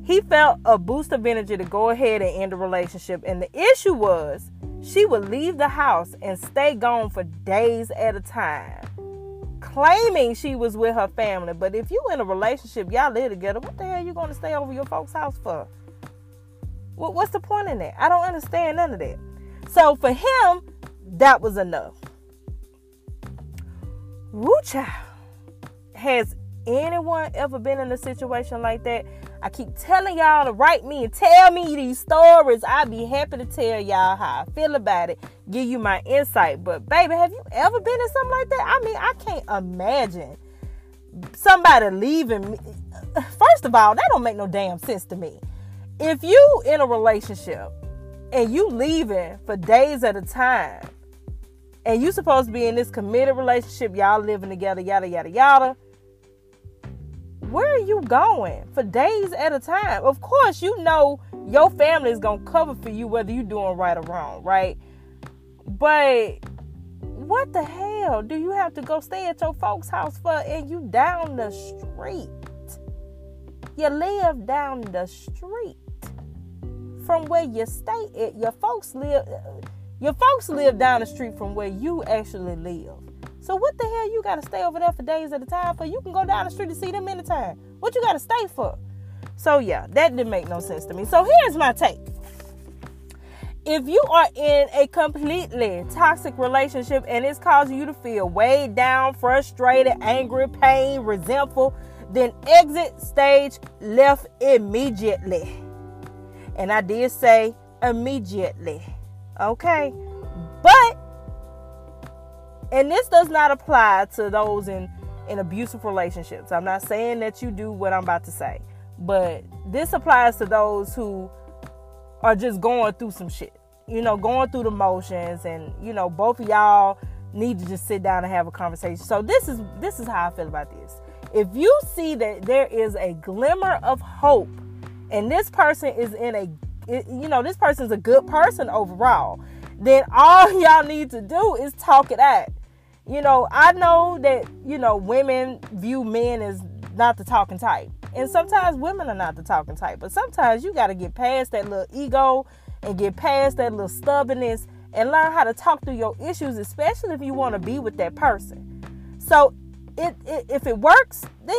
He 0.04 0.21
felt 0.21 0.61
a 0.64 0.78
boost 0.78 1.12
of 1.12 1.26
energy 1.26 1.56
to 1.56 1.64
go 1.64 1.90
ahead 1.90 2.23
and 2.23 2.42
end 2.42 2.52
the 2.52 2.56
relationship. 2.56 3.23
And 3.26 3.42
the 3.42 3.50
issue 3.73 3.92
was 3.92 4.50
she 4.80 5.04
would 5.04 5.28
leave 5.28 5.59
the 5.59 5.68
house 5.68 6.14
and 6.23 6.38
stay 6.38 6.76
gone 6.76 7.11
for 7.11 7.25
days 7.25 7.90
at 7.90 8.14
a 8.14 8.21
time, 8.21 8.87
claiming 9.61 10.35
she 10.35 10.54
was 10.54 10.76
with 10.76 10.95
her 10.95 11.09
family. 11.09 11.54
But 11.54 11.75
if 11.75 11.90
you 11.90 12.00
in 12.12 12.21
a 12.21 12.25
relationship, 12.25 12.92
y'all 12.92 13.12
live 13.12 13.30
together, 13.30 13.59
what 13.59 13.76
the 13.76 13.85
hell 13.85 14.04
you 14.04 14.14
going 14.14 14.28
to 14.28 14.35
stay 14.35 14.54
over 14.54 14.73
your 14.73 14.87
folks' 14.87 15.12
house 15.12 15.37
for? 15.42 15.66
What's 16.95 17.33
the 17.33 17.40
point 17.40 17.68
in 17.68 17.78
that? 17.80 17.95
I 17.99 18.09
don't 18.09 18.25
understand 18.25 18.76
none 18.76 18.92
of 18.92 19.00
that. 19.00 19.18
So 19.68 19.96
for 19.96 20.12
him, 20.12 20.61
that 21.18 21.40
was 21.40 21.56
enough. 21.56 21.94
Woo 24.32 24.54
child. 24.64 24.88
Has 25.94 26.35
anyone 26.66 27.30
ever 27.35 27.58
been 27.58 27.80
in 27.80 27.90
a 27.90 27.96
situation 27.96 28.61
like 28.62 28.85
that? 28.85 29.06
I 29.42 29.49
keep 29.49 29.68
telling 29.78 30.18
y'all 30.18 30.46
to 30.46 30.52
write 30.52 30.85
me 30.85 31.04
and 31.04 31.12
tell 31.12 31.50
me 31.52 31.76
these 31.76 31.99
stories. 31.99 32.64
I'd 32.66 32.90
be 32.90 33.04
happy 33.04 33.37
to 33.38 33.44
tell 33.44 33.80
y'all 33.80 34.16
how 34.16 34.44
I 34.46 34.50
feel 34.52 34.75
about 34.75 35.11
it, 35.11 35.18
give 35.50 35.66
you 35.66 35.78
my 35.78 36.00
insight. 36.04 36.64
But 36.64 36.88
baby, 36.88 37.14
have 37.14 37.30
you 37.30 37.42
ever 37.52 37.80
been 37.80 38.00
in 38.00 38.08
something 38.08 38.30
like 38.30 38.49
that? 38.50 38.64
I 38.66 38.85
mean, 38.85 38.96
I 38.96 39.12
can't 39.25 39.64
imagine 39.64 40.37
somebody 41.35 41.90
leaving 41.90 42.50
me. 42.50 42.58
First 43.14 43.64
of 43.64 43.75
all, 43.75 43.94
that 43.94 44.04
don't 44.11 44.23
make 44.23 44.37
no 44.37 44.46
damn 44.46 44.78
sense 44.78 45.04
to 45.06 45.16
me. 45.16 45.38
If 46.00 46.23
you 46.23 46.62
in 46.66 46.80
a 46.80 46.87
relationship 46.87 47.70
and 48.33 48.52
you 48.52 48.68
leaving 48.68 49.38
for 49.47 49.56
days 49.56 50.04
at 50.04 50.16
a 50.16 50.23
time, 50.23 50.88
and 51.85 52.02
you 52.02 52.12
supposed 52.12 52.49
to 52.49 52.52
be 52.52 52.66
in 52.66 52.75
this 52.75 52.90
committed 52.90 53.37
relationship, 53.37 53.95
y'all 53.97 54.21
living 54.21 54.50
together, 54.50 54.80
yada 54.80 55.09
yada 55.09 55.30
yada 55.30 55.76
where 57.50 57.75
are 57.75 57.80
you 57.80 58.00
going 58.02 58.64
for 58.75 58.83
days 58.83 59.33
at 59.33 59.52
a 59.52 59.61
time? 59.61 60.04
Of 60.04 60.21
course, 60.21 60.62
you 60.62 60.76
know 60.83 61.21
your 61.47 61.71
family 61.71 62.11
is 62.11 62.18
gonna 62.18 62.42
cover 62.42 62.75
for 62.75 62.90
you 62.90 63.06
whether 63.06 63.33
you're 63.33 63.45
doing 63.45 63.76
right 63.76 63.97
or 63.97 64.02
wrong, 64.02 64.42
right? 64.42 64.76
But 65.66 66.40
what 67.00 67.52
the 67.52 67.62
hell 67.62 68.23
do 68.23 68.37
you 68.37 68.50
have 68.50 68.75
to 68.75 68.83
go 68.83 69.00
stay 69.00 69.28
at 69.28 69.40
your 69.40 69.54
folks' 69.54 69.88
house 69.88 70.18
for 70.18 70.33
and 70.33 70.68
you 70.68 70.87
down 70.90 71.37
the 71.37 71.50
street? 71.50 72.28
You 73.76 73.88
live 73.88 74.47
down 74.47 74.80
the 74.80 75.06
street 75.06 75.76
from 77.06 77.25
where 77.26 77.44
you 77.44 77.64
stay 77.64 78.06
at. 78.16 78.20
Eh, 78.20 78.30
your 78.36 78.52
folks 78.52 78.94
live 78.94 79.26
eh, 79.28 79.66
your 80.00 80.12
folks 80.12 80.48
live 80.50 80.78
down 80.78 81.00
the 81.00 81.06
street 81.06 81.38
from 81.38 81.54
where 81.54 81.68
you 81.68 82.02
actually 82.04 82.56
live. 82.56 82.92
So 83.40 83.54
what 83.54 83.78
the 83.78 83.84
hell 83.84 84.12
you 84.12 84.20
gotta 84.22 84.42
stay 84.42 84.64
over 84.64 84.78
there 84.78 84.92
for 84.92 85.04
days 85.04 85.32
at 85.32 85.40
a 85.40 85.46
time 85.46 85.76
for? 85.76 85.86
You 85.86 86.00
can 86.02 86.12
go 86.12 86.25
down 86.25 86.44
the 86.44 86.50
street 86.50 86.68
to 86.68 86.75
see 86.75 86.90
them 86.90 87.08
anytime. 87.08 87.56
What 87.78 87.94
you 87.94 88.02
gotta 88.02 88.18
stay 88.18 88.46
for? 88.54 88.76
So 89.36 89.58
yeah, 89.58 89.86
that 89.90 90.16
didn't 90.16 90.30
make 90.30 90.48
no 90.48 90.60
sense 90.60 90.84
to 90.86 90.94
me. 90.94 91.04
So 91.04 91.25
here's 91.25 91.56
my 91.56 91.72
take. 91.72 92.00
If 93.64 93.88
you 93.88 94.02
are 94.10 94.28
in 94.34 94.68
a 94.75 94.86
completely 94.88 95.84
toxic 95.92 96.36
relationship 96.38 97.04
and 97.08 97.25
it's 97.25 97.38
causing 97.38 97.78
you 97.78 97.86
to 97.86 97.94
feel 97.94 98.28
weighed 98.28 98.75
down, 98.75 99.14
frustrated, 99.14 99.94
angry, 100.02 100.48
pain, 100.48 101.00
resentful, 101.00 101.75
then 102.12 102.32
exit 102.46 103.00
stage 103.00 103.58
left 103.80 104.26
immediately. 104.40 105.65
And 106.56 106.72
I 106.72 106.80
did 106.80 107.10
say 107.12 107.54
immediately. 107.82 108.82
Okay? 109.40 109.92
But 110.62 110.98
and 112.72 112.90
this 112.90 113.08
does 113.08 113.28
not 113.28 113.50
apply 113.50 114.06
to 114.16 114.30
those 114.30 114.68
in 114.68 114.90
in 115.28 115.38
abusive 115.38 115.84
relationships. 115.84 116.52
I'm 116.52 116.64
not 116.64 116.82
saying 116.82 117.20
that 117.20 117.42
you 117.42 117.50
do 117.50 117.72
what 117.72 117.92
I'm 117.92 118.02
about 118.02 118.25
to 118.25 118.30
say, 118.30 118.60
but 118.98 119.44
this 119.66 119.92
applies 119.92 120.36
to 120.36 120.46
those 120.46 120.94
who 120.94 121.30
are 122.22 122.36
just 122.36 122.60
going 122.60 122.92
through 122.94 123.10
some 123.10 123.28
shit. 123.28 123.52
You 123.88 124.02
know, 124.02 124.16
going 124.16 124.50
through 124.50 124.64
the 124.64 124.70
motions 124.70 125.44
and 125.44 125.72
you 125.82 125.92
know, 125.92 126.10
both 126.10 126.40
of 126.40 126.48
y'all 126.48 126.98
need 127.32 127.58
to 127.58 127.66
just 127.66 127.86
sit 127.86 128.02
down 128.02 128.25
and 128.25 128.32
have 128.32 128.46
a 128.46 128.50
conversation. 128.50 128.96
So 128.96 129.22
this 129.22 129.48
is 129.48 129.60
this 129.80 130.00
is 130.00 130.06
how 130.08 130.28
I 130.28 130.30
feel 130.30 130.48
about 130.48 130.70
this. 130.70 130.94
If 131.34 131.48
you 131.54 131.72
see 131.94 132.14
that 132.16 132.42
there 132.42 132.66
is 132.66 132.96
a 132.96 133.14
glimmer 133.14 133.78
of 133.82 134.00
hope 134.00 134.48
and 135.10 135.30
this 135.30 135.50
person 135.50 135.94
is 135.94 136.14
in 136.14 136.34
a 136.34 136.48
you 136.88 137.28
know, 137.28 137.42
this 137.42 137.56
person's 137.56 137.90
a 137.90 137.96
good 137.96 138.26
person 138.28 138.70
overall, 138.70 139.40
then 139.78 140.04
all 140.14 140.60
y'all 140.60 140.84
need 140.84 141.10
to 141.10 141.20
do 141.20 141.56
is 141.56 141.72
talk 141.75 142.12
it 142.12 142.20
out 142.20 142.48
you 143.08 143.22
know, 143.22 143.46
I 143.52 143.72
know 143.72 144.18
that, 144.22 144.46
you 144.64 144.78
know, 144.78 144.96
women 144.96 145.60
view 145.72 146.02
men 146.02 146.42
as 146.42 146.60
not 146.96 147.16
the 147.16 147.25
talking 147.25 147.58
type. 147.58 147.88
And 148.16 148.28
sometimes 148.28 148.76
women 148.78 149.08
are 149.08 149.14
not 149.14 149.36
the 149.36 149.42
talking 149.42 149.76
type. 149.76 150.00
But 150.00 150.10
sometimes 150.10 150.64
you 150.64 150.75
got 150.75 150.88
to 150.88 150.94
get 150.94 151.14
past 151.14 151.52
that 151.52 151.68
little 151.68 151.86
ego 151.94 152.46
and 152.82 152.98
get 152.98 153.14
past 153.14 153.58
that 153.58 153.72
little 153.72 153.88
stubbornness 153.88 154.66
and 154.92 155.10
learn 155.10 155.32
how 155.32 155.44
to 155.44 155.52
talk 155.54 155.84
through 155.84 155.96
your 155.96 156.16
issues, 156.20 156.58
especially 156.58 157.14
if 157.14 157.22
you 157.22 157.32
want 157.34 157.52
to 157.54 157.58
be 157.58 157.78
with 157.78 157.96
that 157.98 158.14
person. 158.16 158.82
So 159.18 159.54
it, 159.96 160.16
it, 160.26 160.46
if 160.48 160.66
it 160.66 160.78
works, 160.78 161.25
then 161.44 161.56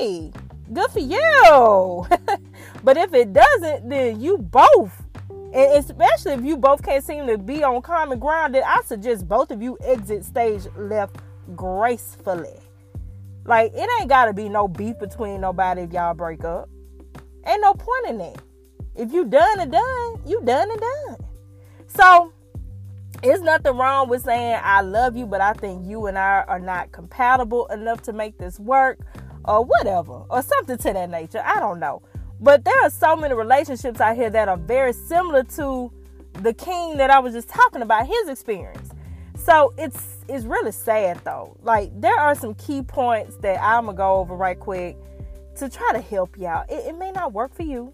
yay. 0.00 0.32
Good 0.72 0.90
for 0.90 1.00
you. 1.00 2.06
but 2.82 2.96
if 2.96 3.12
it 3.14 3.32
doesn't, 3.32 3.88
then 3.88 4.20
you 4.20 4.38
both 4.38 5.04
and 5.30 5.78
especially 5.78 6.32
if 6.32 6.44
you 6.44 6.58
both 6.58 6.82
can't 6.82 7.02
seem 7.02 7.26
to 7.26 7.38
be 7.38 7.64
on 7.64 7.80
common 7.80 8.18
ground, 8.18 8.54
then 8.54 8.62
I 8.66 8.82
suggest 8.84 9.26
both 9.26 9.50
of 9.50 9.62
you 9.62 9.78
exit 9.82 10.24
stage 10.24 10.66
left 10.76 11.16
gracefully. 11.56 12.60
Like 13.46 13.72
it 13.74 13.88
ain't 13.98 14.10
gotta 14.10 14.34
be 14.34 14.48
no 14.48 14.68
beef 14.68 14.98
between 14.98 15.40
nobody 15.40 15.82
if 15.82 15.92
y'all 15.92 16.14
break 16.14 16.44
up. 16.44 16.68
Ain't 17.46 17.62
no 17.62 17.72
point 17.72 18.08
in 18.08 18.18
that. 18.18 18.42
If 18.94 19.12
you 19.12 19.24
done 19.24 19.60
and 19.60 19.72
done, 19.72 20.20
you 20.26 20.42
done 20.44 20.70
and 20.70 20.80
done. 20.80 21.16
So 21.86 22.32
it's 23.22 23.40
nothing 23.40 23.76
wrong 23.76 24.08
with 24.10 24.24
saying 24.24 24.60
I 24.62 24.82
love 24.82 25.16
you, 25.16 25.24
but 25.24 25.40
I 25.40 25.54
think 25.54 25.86
you 25.86 26.06
and 26.06 26.18
I 26.18 26.44
are 26.46 26.60
not 26.60 26.92
compatible 26.92 27.66
enough 27.68 28.02
to 28.02 28.12
make 28.12 28.36
this 28.38 28.60
work, 28.60 28.98
or 29.48 29.64
whatever, 29.64 30.24
or 30.28 30.42
something 30.42 30.76
to 30.76 30.92
that 30.92 31.10
nature. 31.10 31.42
I 31.44 31.58
don't 31.58 31.80
know. 31.80 32.02
But 32.40 32.64
there 32.64 32.80
are 32.82 32.90
so 32.90 33.16
many 33.16 33.34
relationships 33.34 34.00
out 34.00 34.16
here 34.16 34.30
that 34.30 34.48
are 34.48 34.56
very 34.56 34.92
similar 34.92 35.42
to 35.44 35.92
the 36.34 36.54
king 36.54 36.96
that 36.98 37.10
I 37.10 37.18
was 37.18 37.34
just 37.34 37.48
talking 37.48 37.82
about, 37.82 38.06
his 38.06 38.28
experience. 38.28 38.90
So 39.36 39.72
it's 39.78 40.16
it's 40.28 40.44
really 40.44 40.72
sad 40.72 41.20
though. 41.24 41.56
Like 41.62 41.90
there 42.00 42.18
are 42.18 42.34
some 42.34 42.54
key 42.54 42.82
points 42.82 43.36
that 43.36 43.60
I'm 43.62 43.86
gonna 43.86 43.96
go 43.96 44.16
over 44.16 44.34
right 44.34 44.58
quick 44.58 44.96
to 45.56 45.68
try 45.68 45.92
to 45.92 46.00
help 46.00 46.40
out. 46.42 46.70
It, 46.70 46.86
it 46.88 46.98
may 46.98 47.10
not 47.10 47.32
work 47.32 47.54
for 47.54 47.62
you, 47.62 47.92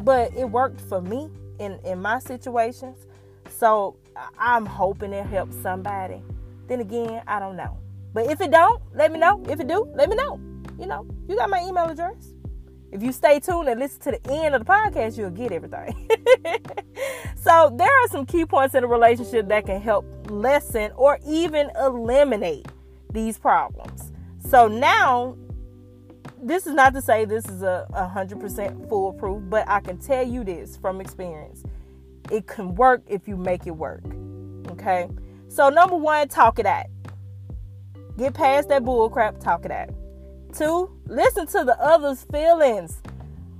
but 0.00 0.34
it 0.34 0.44
worked 0.44 0.80
for 0.80 1.00
me 1.00 1.30
in 1.58 1.78
in 1.84 2.00
my 2.02 2.18
situations. 2.18 3.06
So 3.48 3.96
I'm 4.38 4.66
hoping 4.66 5.12
it 5.12 5.26
helps 5.26 5.56
somebody. 5.56 6.22
Then 6.66 6.80
again, 6.80 7.22
I 7.26 7.38
don't 7.38 7.56
know. 7.56 7.78
But 8.12 8.26
if 8.26 8.40
it 8.40 8.50
don't, 8.50 8.82
let 8.94 9.12
me 9.12 9.18
know. 9.18 9.42
If 9.48 9.60
it 9.60 9.68
do, 9.68 9.90
let 9.94 10.08
me 10.08 10.16
know. 10.16 10.40
You 10.78 10.86
know, 10.86 11.06
you 11.28 11.36
got 11.36 11.48
my 11.50 11.62
email 11.62 11.84
address. 11.84 12.34
If 12.90 13.02
you 13.02 13.12
stay 13.12 13.38
tuned 13.38 13.68
and 13.68 13.78
listen 13.78 14.00
to 14.02 14.10
the 14.12 14.32
end 14.32 14.54
of 14.54 14.64
the 14.64 14.72
podcast, 14.72 15.18
you'll 15.18 15.30
get 15.30 15.52
everything. 15.52 16.08
so 17.36 17.74
there 17.76 17.88
are 17.88 18.08
some 18.08 18.24
key 18.24 18.46
points 18.46 18.74
in 18.74 18.82
a 18.82 18.86
relationship 18.86 19.48
that 19.48 19.66
can 19.66 19.80
help 19.80 20.06
lessen 20.30 20.92
or 20.96 21.18
even 21.26 21.70
eliminate 21.78 22.66
these 23.12 23.38
problems. 23.38 24.12
So 24.48 24.68
now, 24.68 25.36
this 26.42 26.66
is 26.66 26.74
not 26.74 26.94
to 26.94 27.02
say 27.02 27.24
this 27.24 27.46
is 27.46 27.62
a, 27.62 27.86
a 27.92 28.08
hundred 28.08 28.40
percent 28.40 28.88
foolproof, 28.88 29.42
but 29.50 29.68
I 29.68 29.80
can 29.80 29.98
tell 29.98 30.26
you 30.26 30.44
this 30.44 30.76
from 30.76 31.00
experience. 31.00 31.64
It 32.30 32.46
can 32.46 32.74
work 32.74 33.02
if 33.06 33.28
you 33.28 33.36
make 33.36 33.66
it 33.66 33.72
work. 33.72 34.02
Okay. 34.70 35.08
So 35.48 35.68
number 35.68 35.96
one, 35.96 36.28
talk 36.28 36.58
it 36.58 36.66
out. 36.66 36.86
Get 38.16 38.34
past 38.34 38.68
that 38.68 38.84
bull 38.84 39.08
crap, 39.10 39.40
talk 39.40 39.64
it 39.64 39.70
out. 39.70 39.90
Two, 40.58 40.90
listen 41.06 41.46
to 41.46 41.64
the 41.64 41.78
other's 41.80 42.24
feelings. 42.24 43.00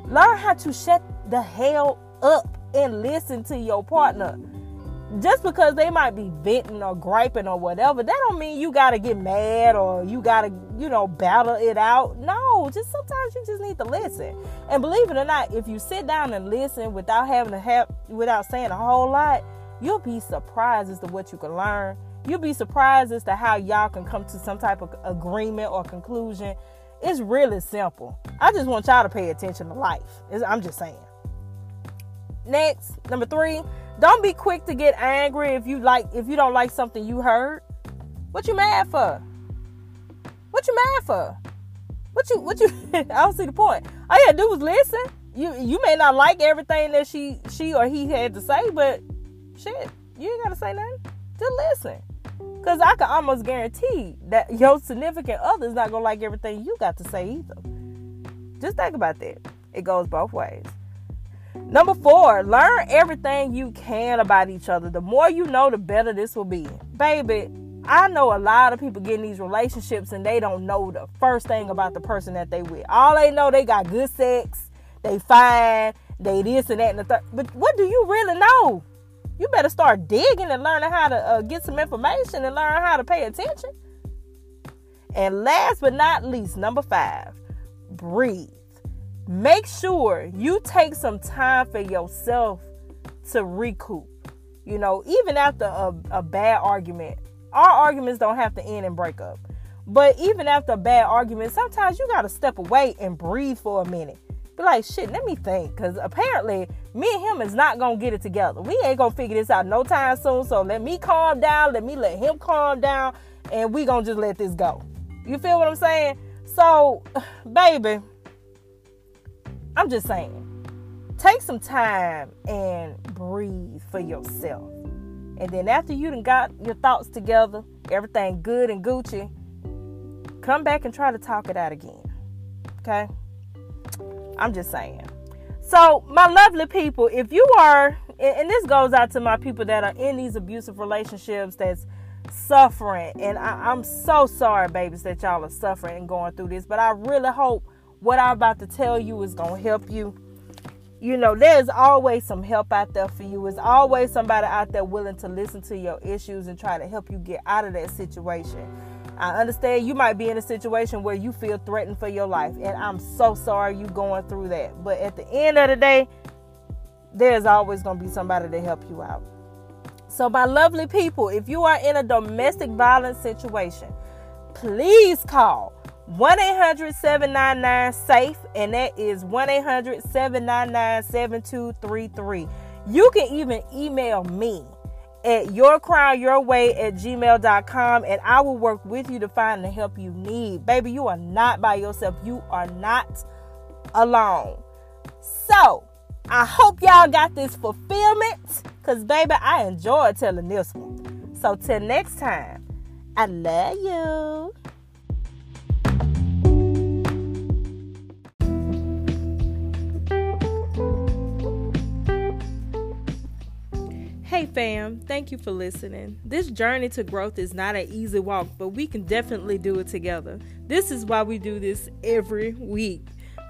Learn 0.05 0.37
how 0.37 0.55
to 0.55 0.73
shut 0.73 1.02
the 1.31 1.40
hell 1.40 1.99
up 2.23 2.59
and 2.75 3.02
listen 3.02 3.45
to 3.45 3.57
your 3.57 3.85
partner 3.85 4.38
just 5.21 5.43
because 5.43 5.75
they 5.75 5.88
might 5.90 6.14
be 6.14 6.31
venting 6.43 6.83
or 6.83 6.95
griping 6.95 7.49
or 7.49 7.59
whatever, 7.59 8.02
that 8.02 8.14
don't 8.28 8.38
mean 8.38 8.61
you 8.61 8.71
gotta 8.71 8.99
get 8.99 9.17
mad 9.17 9.75
or 9.75 10.05
you 10.05 10.21
gotta, 10.21 10.52
you 10.78 10.88
know, 10.88 11.09
battle 11.09 11.55
it 11.55 11.78
out. 11.78 12.19
No, 12.19 12.71
just 12.73 12.93
sometimes 12.93 13.35
you 13.35 13.45
just 13.47 13.62
need 13.62 13.78
to 13.78 13.85
listen. 13.85 14.37
And 14.69 14.83
believe 14.83 15.11
it 15.11 15.17
or 15.17 15.25
not, 15.25 15.52
if 15.55 15.67
you 15.67 15.78
sit 15.78 16.07
down 16.07 16.35
and 16.35 16.50
listen 16.50 16.93
without 16.93 17.26
having 17.26 17.52
to 17.52 17.59
have 17.59 17.88
without 18.09 18.47
saying 18.47 18.71
a 18.71 18.76
whole 18.76 19.11
lot, 19.11 19.43
you'll 19.81 19.99
be 19.99 20.21
surprised 20.21 20.90
as 20.90 20.99
to 21.00 21.07
what 21.07 21.33
you 21.33 21.38
can 21.38 21.57
learn. 21.57 21.97
You'll 22.26 22.38
be 22.38 22.52
surprised 22.52 23.11
as 23.12 23.25
to 23.25 23.35
how 23.35 23.57
y'all 23.57 23.88
can 23.88 24.05
come 24.05 24.25
to 24.26 24.38
some 24.38 24.59
type 24.59 24.83
of 24.83 24.95
agreement 25.05 25.73
or 25.73 25.85
conclusion. 25.85 26.55
It's 27.02 27.21
really 27.21 27.61
simple. 27.61 28.19
I 28.40 28.52
just 28.52 28.67
want 28.67 28.87
y'all 28.87 29.02
to 29.02 29.09
pay 29.09 29.31
attention 29.31 29.69
to 29.69 29.75
life. 29.75 30.02
I'm 30.47 30.61
just 30.61 30.78
saying. 30.78 30.97
Next, 32.47 32.93
number 33.11 33.26
three, 33.26 33.61
don't 34.00 34.23
be 34.23 34.33
quick 34.33 34.64
to 34.67 34.75
get 34.75 34.99
angry 34.99 35.50
if 35.50 35.67
you 35.67 35.78
like 35.78 36.07
if 36.14 36.28
you 36.28 36.37
don't 36.37 36.55
like 36.55 36.71
something 36.71 37.07
you 37.07 37.21
heard. 37.21 37.61
What 38.33 38.47
you 38.47 38.55
mad 38.55 38.90
for? 38.90 39.23
What 40.50 40.67
you 40.67 40.75
mad 40.75 41.05
for? 41.05 41.38
What 42.12 42.31
you 42.31 42.40
what 42.40 42.61
you 42.61 42.69
I 42.95 43.02
don't 43.02 43.37
see 43.37 43.47
the 43.47 43.52
point. 43.52 43.87
All 44.09 44.19
you 44.19 44.26
gotta 44.26 44.38
do 44.38 44.52
is 44.55 44.62
listen. 44.62 45.00
You 45.35 45.55
you 45.61 45.78
may 45.85 45.95
not 45.97 46.14
like 46.14 46.40
everything 46.40 46.93
that 46.93 47.07
she 47.07 47.40
she 47.50 47.75
or 47.75 47.87
he 47.87 48.09
had 48.09 48.35
to 48.35 48.40
say, 48.40 48.71
but 48.71 49.00
shit, 49.57 49.90
you 50.19 50.33
ain't 50.33 50.43
gotta 50.43 50.57
say 50.57 50.73
nothing. 50.73 50.99
Just 51.38 51.52
listen. 51.71 52.02
Cause 52.68 52.80
I 52.80 52.96
can 52.96 53.08
almost 53.08 53.46
guarantee 53.46 54.14
that 54.28 54.52
your 54.52 54.78
significant 54.78 55.40
other 55.40 55.68
is 55.68 55.72
not 55.72 55.90
gonna 55.90 56.04
like 56.04 56.20
everything 56.20 56.66
you 56.66 56.76
got 56.78 56.98
to 56.98 57.04
say 57.04 57.30
either. 57.30 57.54
Just 58.60 58.76
think 58.76 58.94
about 58.94 59.18
that. 59.20 59.38
It 59.72 59.84
goes 59.84 60.06
both 60.06 60.34
ways. 60.34 60.66
Number 61.54 61.94
four, 61.94 62.44
learn 62.44 62.84
everything 62.90 63.54
you 63.54 63.70
can 63.70 64.20
about 64.20 64.50
each 64.50 64.68
other. 64.68 64.90
The 64.90 65.00
more 65.00 65.30
you 65.30 65.46
know, 65.46 65.70
the 65.70 65.78
better 65.78 66.12
this 66.12 66.37
will 66.37 66.44
be. 66.44 66.68
Baby, 66.94 67.48
I 67.87 68.08
know 68.08 68.37
a 68.37 68.38
lot 68.38 68.75
of 68.75 68.80
people 68.80 69.00
get 69.00 69.14
in 69.14 69.22
these 69.22 69.40
relationships 69.40 70.12
and 70.12 70.26
they 70.26 70.38
don't 70.38 70.66
know 70.66 70.90
the 70.90 71.08
first 71.18 71.46
thing 71.46 71.70
about 71.70 71.94
the 71.94 72.00
person 72.00 72.34
that 72.34 72.50
they 72.50 72.60
with. 72.60 72.84
All 72.90 73.16
they 73.16 73.30
know, 73.30 73.50
they 73.50 73.64
got 73.64 73.88
good 73.88 74.10
sex, 74.10 74.68
they 75.02 75.18
fine, 75.18 75.94
they 76.20 76.42
this 76.42 76.68
and 76.68 76.80
that 76.80 76.90
and 76.90 76.98
the 76.98 77.04
third. 77.04 77.22
But 77.32 77.54
what 77.54 77.78
do 77.78 77.84
you 77.84 78.04
really 78.06 78.38
know? 78.38 78.82
You 79.38 79.49
better 79.49 79.68
start 79.68 80.09
digging 80.09 80.50
and 80.50 80.62
learning 80.62 80.90
how 80.90 81.09
to 81.09 81.16
uh, 81.16 81.42
get 81.42 81.64
some 81.64 81.78
information 81.78 82.45
and 82.45 82.54
learn 82.54 82.83
how 82.83 82.97
to 82.97 83.04
pay 83.04 83.25
attention. 83.25 83.71
And 85.14 85.42
last 85.45 85.80
but 85.80 85.95
not 85.95 86.25
least, 86.25 86.57
number 86.57 86.83
five, 86.83 87.33
breathe 87.90 88.50
make 89.28 89.66
sure 89.66 90.30
you 90.35 90.59
take 90.64 90.95
some 90.95 91.18
time 91.18 91.66
for 91.71 91.80
yourself 91.80 92.61
to 93.30 93.45
recoup. 93.45 94.07
You 94.64 94.78
know, 94.78 95.02
even 95.07 95.37
after 95.37 95.66
a, 95.66 95.95
a 96.11 96.23
bad 96.23 96.61
argument, 96.62 97.18
our 97.52 97.68
arguments 97.68 98.18
don't 98.18 98.37
have 98.37 98.54
to 98.57 98.64
end 98.64 98.87
in 98.87 98.95
breakup. 98.95 99.38
But 99.87 100.18
even 100.18 100.49
after 100.49 100.73
a 100.73 100.76
bad 100.76 101.04
argument, 101.04 101.52
sometimes 101.52 101.99
you 101.99 102.07
got 102.09 102.23
to 102.23 102.28
step 102.28 102.59
away 102.59 102.95
and 102.99 103.16
breathe 103.16 103.59
for 103.59 103.83
a 103.83 103.85
minute. 103.88 104.18
Be 104.59 104.65
like, 104.65 104.85
shit, 104.85 105.12
let 105.12 105.25
me 105.25 105.37
think. 105.37 105.77
Because 105.77 105.97
apparently, 106.03 106.66
me 106.92 107.09
and 107.14 107.23
him 107.23 107.47
is 107.47 107.55
not 107.55 107.79
going 107.79 107.97
to 107.97 108.05
get 108.05 108.12
it 108.12 108.21
together. 108.21 108.61
We 108.61 108.77
ain't 108.85 108.99
going 108.99 109.12
to 109.12 109.16
figure 109.16 109.37
this 109.37 109.51
out 109.51 109.66
no 109.66 109.85
time 109.85 110.16
soon. 110.16 110.44
So 110.44 110.62
let 110.62 110.83
me 110.83 110.99
calm 110.99 111.38
down. 111.38 111.73
Let 111.73 111.85
me 111.85 111.94
let 111.94 112.18
him 112.18 112.40
calm 112.40 112.81
down. 112.81 113.14
And 113.53 113.73
we 113.73 113.85
going 113.85 114.05
to 114.05 114.11
just 114.11 114.18
let 114.18 114.37
this 114.37 114.55
go. 114.55 114.83
You 115.25 115.38
feel 115.38 115.61
what 115.61 115.68
I'm 115.68 115.77
saying? 115.77 116.18
So, 116.44 117.05
baby, 117.53 118.03
I'm 119.77 119.88
just 119.88 120.09
saying, 120.09 120.35
take 121.18 121.40
some 121.40 121.61
time 121.61 122.33
and 122.49 123.01
breathe 123.14 123.81
for 123.92 124.01
yourself. 124.01 124.68
And 125.38 125.49
then 125.51 125.68
after 125.68 125.92
you 125.92 126.11
done 126.11 126.25
got 126.25 126.51
your 126.64 126.75
thoughts 126.75 127.09
together, 127.09 127.62
everything 127.92 128.42
good 128.42 128.71
and 128.71 128.85
Gucci, 128.85 129.31
come 130.40 130.64
back 130.64 130.85
and 130.85 130.92
try 130.92 131.12
to 131.12 131.18
talk 131.18 131.49
it 131.49 131.57
out 131.57 131.71
again. 131.71 132.03
Okay? 132.81 133.07
I'm 134.38 134.53
just 134.53 134.70
saying. 134.70 135.03
So, 135.61 136.05
my 136.09 136.27
lovely 136.27 136.66
people, 136.66 137.11
if 137.12 137.33
you 137.33 137.46
are, 137.59 137.98
and 138.18 138.48
this 138.48 138.64
goes 138.66 138.92
out 138.92 139.11
to 139.12 139.20
my 139.20 139.37
people 139.37 139.64
that 139.66 139.85
are 139.85 139.94
in 140.03 140.16
these 140.16 140.35
abusive 140.35 140.79
relationships 140.79 141.57
that's 141.57 141.87
suffering, 142.31 143.12
and 143.20 143.38
I, 143.38 143.70
am 143.70 143.85
so 143.85 144.27
sorry, 144.27 144.68
babies, 144.68 145.03
that 145.03 145.22
y'all 145.22 145.44
are 145.44 145.51
suffering 145.51 145.98
and 145.98 146.09
going 146.09 146.33
through 146.33 146.48
this, 146.48 146.64
but 146.64 146.79
I 146.79 146.90
really 146.90 147.31
hope 147.31 147.64
what 148.01 148.18
I'm 148.18 148.33
about 148.33 148.59
to 148.61 148.66
tell 148.66 148.98
you 148.98 149.22
is 149.22 149.35
going 149.35 149.62
to 149.62 149.68
help 149.68 149.90
you. 149.90 150.14
You 151.01 151.16
know, 151.16 151.37
there's 151.37 151.68
always 151.68 152.24
some 152.24 152.42
help 152.42 152.72
out 152.72 152.92
there 152.92 153.09
for 153.09 153.22
you. 153.22 153.42
There's 153.42 153.59
always 153.59 154.11
somebody 154.11 154.46
out 154.46 154.72
there 154.72 154.85
willing 154.85 155.16
to 155.18 155.29
listen 155.29 155.61
to 155.62 155.77
your 155.77 156.01
issues 156.01 156.48
and 156.48 156.59
try 156.59 156.79
to 156.79 156.88
help 156.88 157.11
you 157.11 157.18
get 157.18 157.40
out 157.46 157.64
of 157.64 157.74
that 157.74 157.90
situation. 157.90 158.68
I 159.18 159.40
understand 159.40 159.87
you 159.87 159.94
might 159.94 160.14
be 160.14 160.28
in 160.28 160.38
a 160.38 160.42
situation 160.42 161.02
where 161.02 161.16
you 161.16 161.33
feel 161.33 161.59
threatened 161.59 161.98
for 161.98 162.07
your 162.07 162.26
life, 162.26 162.54
and 162.54 162.76
I'm 162.76 163.00
so 163.00 163.35
sorry 163.35 163.76
you 163.76 163.87
going 163.87 164.22
through 164.28 164.48
that. 164.48 164.85
But 164.85 164.98
at 165.00 165.16
the 165.16 165.28
end 165.33 165.59
of 165.59 165.68
the 165.68 165.76
day, 165.76 166.09
there's 167.12 167.44
always 167.44 167.83
going 167.83 167.98
to 167.98 168.04
be 168.04 168.11
somebody 168.11 168.48
to 168.48 168.61
help 168.61 168.83
you 168.88 169.02
out. 169.02 169.22
So, 170.07 170.31
my 170.31 170.44
lovely 170.44 170.87
people, 170.87 171.28
if 171.31 171.48
you 171.48 171.64
are 171.64 171.78
in 171.85 171.96
a 171.96 172.02
domestic 172.02 172.70
violence 172.70 173.18
situation, 173.18 173.92
please 174.54 175.24
call 175.26 175.72
1 176.07 176.38
800 176.38 176.94
799 176.94 177.92
SAFE, 177.92 178.38
and 178.54 178.72
that 178.72 178.96
is 178.98 179.24
1 179.24 179.50
800 179.50 180.02
799 180.04 181.02
7233. 181.02 182.46
You 182.87 183.11
can 183.12 183.35
even 183.35 183.62
email 183.74 184.22
me 184.24 184.64
at 185.24 185.46
yourcrownyourway 185.46 186.78
at 186.78 186.94
gmail.com 186.94 188.04
and 188.04 188.20
I 188.24 188.40
will 188.40 188.57
work 188.57 188.85
with 188.85 189.11
you 189.11 189.18
to 189.18 189.28
find 189.28 189.64
the 189.64 189.70
help 189.70 189.98
you 189.98 190.11
need. 190.11 190.64
Baby, 190.64 190.92
you 190.92 191.09
are 191.09 191.16
not 191.16 191.61
by 191.61 191.74
yourself. 191.74 192.14
You 192.24 192.42
are 192.50 192.66
not 192.66 193.24
alone. 193.94 194.62
So, 195.20 195.85
I 196.28 196.44
hope 196.44 196.83
y'all 196.83 197.09
got 197.09 197.35
this 197.35 197.57
fulfillment 197.57 198.62
because, 198.81 199.04
baby, 199.04 199.35
I 199.40 199.64
enjoy 199.64 200.12
telling 200.12 200.48
this 200.48 200.72
one. 200.74 201.35
So, 201.35 201.57
till 201.57 201.81
next 201.81 202.18
time, 202.18 202.66
I 203.16 203.26
love 203.26 203.76
you. 203.76 204.67
Hey 214.38 214.46
fam, 214.46 215.01
thank 215.01 215.33
you 215.33 215.37
for 215.37 215.51
listening. 215.51 216.20
This 216.24 216.46
journey 216.48 216.88
to 216.90 217.03
growth 217.03 217.40
is 217.40 217.55
not 217.55 217.74
an 217.74 217.88
easy 217.90 218.20
walk, 218.20 218.46
but 218.57 218.68
we 218.68 218.87
can 218.87 219.03
definitely 219.03 219.59
do 219.59 219.81
it 219.81 219.88
together. 219.88 220.38
This 220.68 220.92
is 220.92 221.05
why 221.05 221.24
we 221.24 221.38
do 221.38 221.59
this 221.59 221.90
every 222.05 222.53
week. 222.53 223.05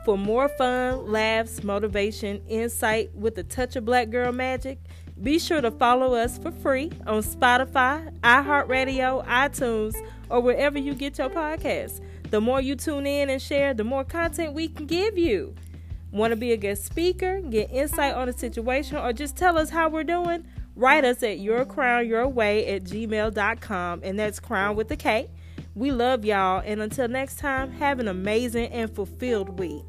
For 0.07 0.16
more 0.16 0.48
fun, 0.48 1.12
laughs, 1.12 1.62
motivation, 1.62 2.40
insight 2.48 3.14
with 3.14 3.37
a 3.37 3.42
touch 3.42 3.77
of 3.77 3.85
black 3.85 4.09
girl 4.09 4.33
magic, 4.33 4.79
be 5.22 5.38
sure 5.38 5.61
to 5.61 5.70
follow 5.70 6.14
us 6.14 6.38
for 6.38 6.53
free 6.53 6.90
on 7.07 7.22
Spotify, 7.22 8.11
iHeartRadio, 8.20 9.27
iTunes, 9.27 9.94
or 10.31 10.40
wherever 10.40 10.79
you 10.79 10.94
get 10.94 11.18
your 11.18 11.29
podcasts. 11.29 12.01
The 12.31 12.40
more 12.40 12.62
you 12.62 12.77
tune 12.77 13.07
in 13.07 13.29
and 13.29 13.42
share, 13.42 13.74
the 13.74 13.85
more 13.85 14.05
content 14.05 14.55
we 14.55 14.68
can 14.68 14.87
give 14.87 15.18
you. 15.18 15.55
Want 16.12 16.31
to 16.31 16.37
be 16.37 16.53
a 16.53 16.57
guest 16.57 16.87
speaker, 16.87 17.42
get 17.42 17.70
insight 17.70 18.14
on 18.14 18.31
a 18.31 18.33
situation, 18.33 18.96
or 18.96 19.12
just 19.12 19.37
tell 19.37 19.59
us 19.59 19.68
how 19.68 19.90
we're 19.90 20.03
doing? 20.03 20.46
Write 20.79 21.05
us 21.05 21.25
at 21.25 21.38
yourcrownyourway 21.38 22.73
at 22.73 22.85
gmail.com, 22.85 24.01
and 24.05 24.17
that's 24.17 24.38
crown 24.38 24.77
with 24.77 24.88
a 24.93 24.97
K. 24.97 25.29
We 25.75 25.91
love 25.91 26.25
y'all, 26.25 26.62
and 26.64 26.81
until 26.81 27.09
next 27.09 27.41
time, 27.41 27.73
have 27.73 27.99
an 27.99 28.07
amazing 28.07 28.69
and 28.69 28.88
fulfilled 28.88 29.59
week. 29.59 29.83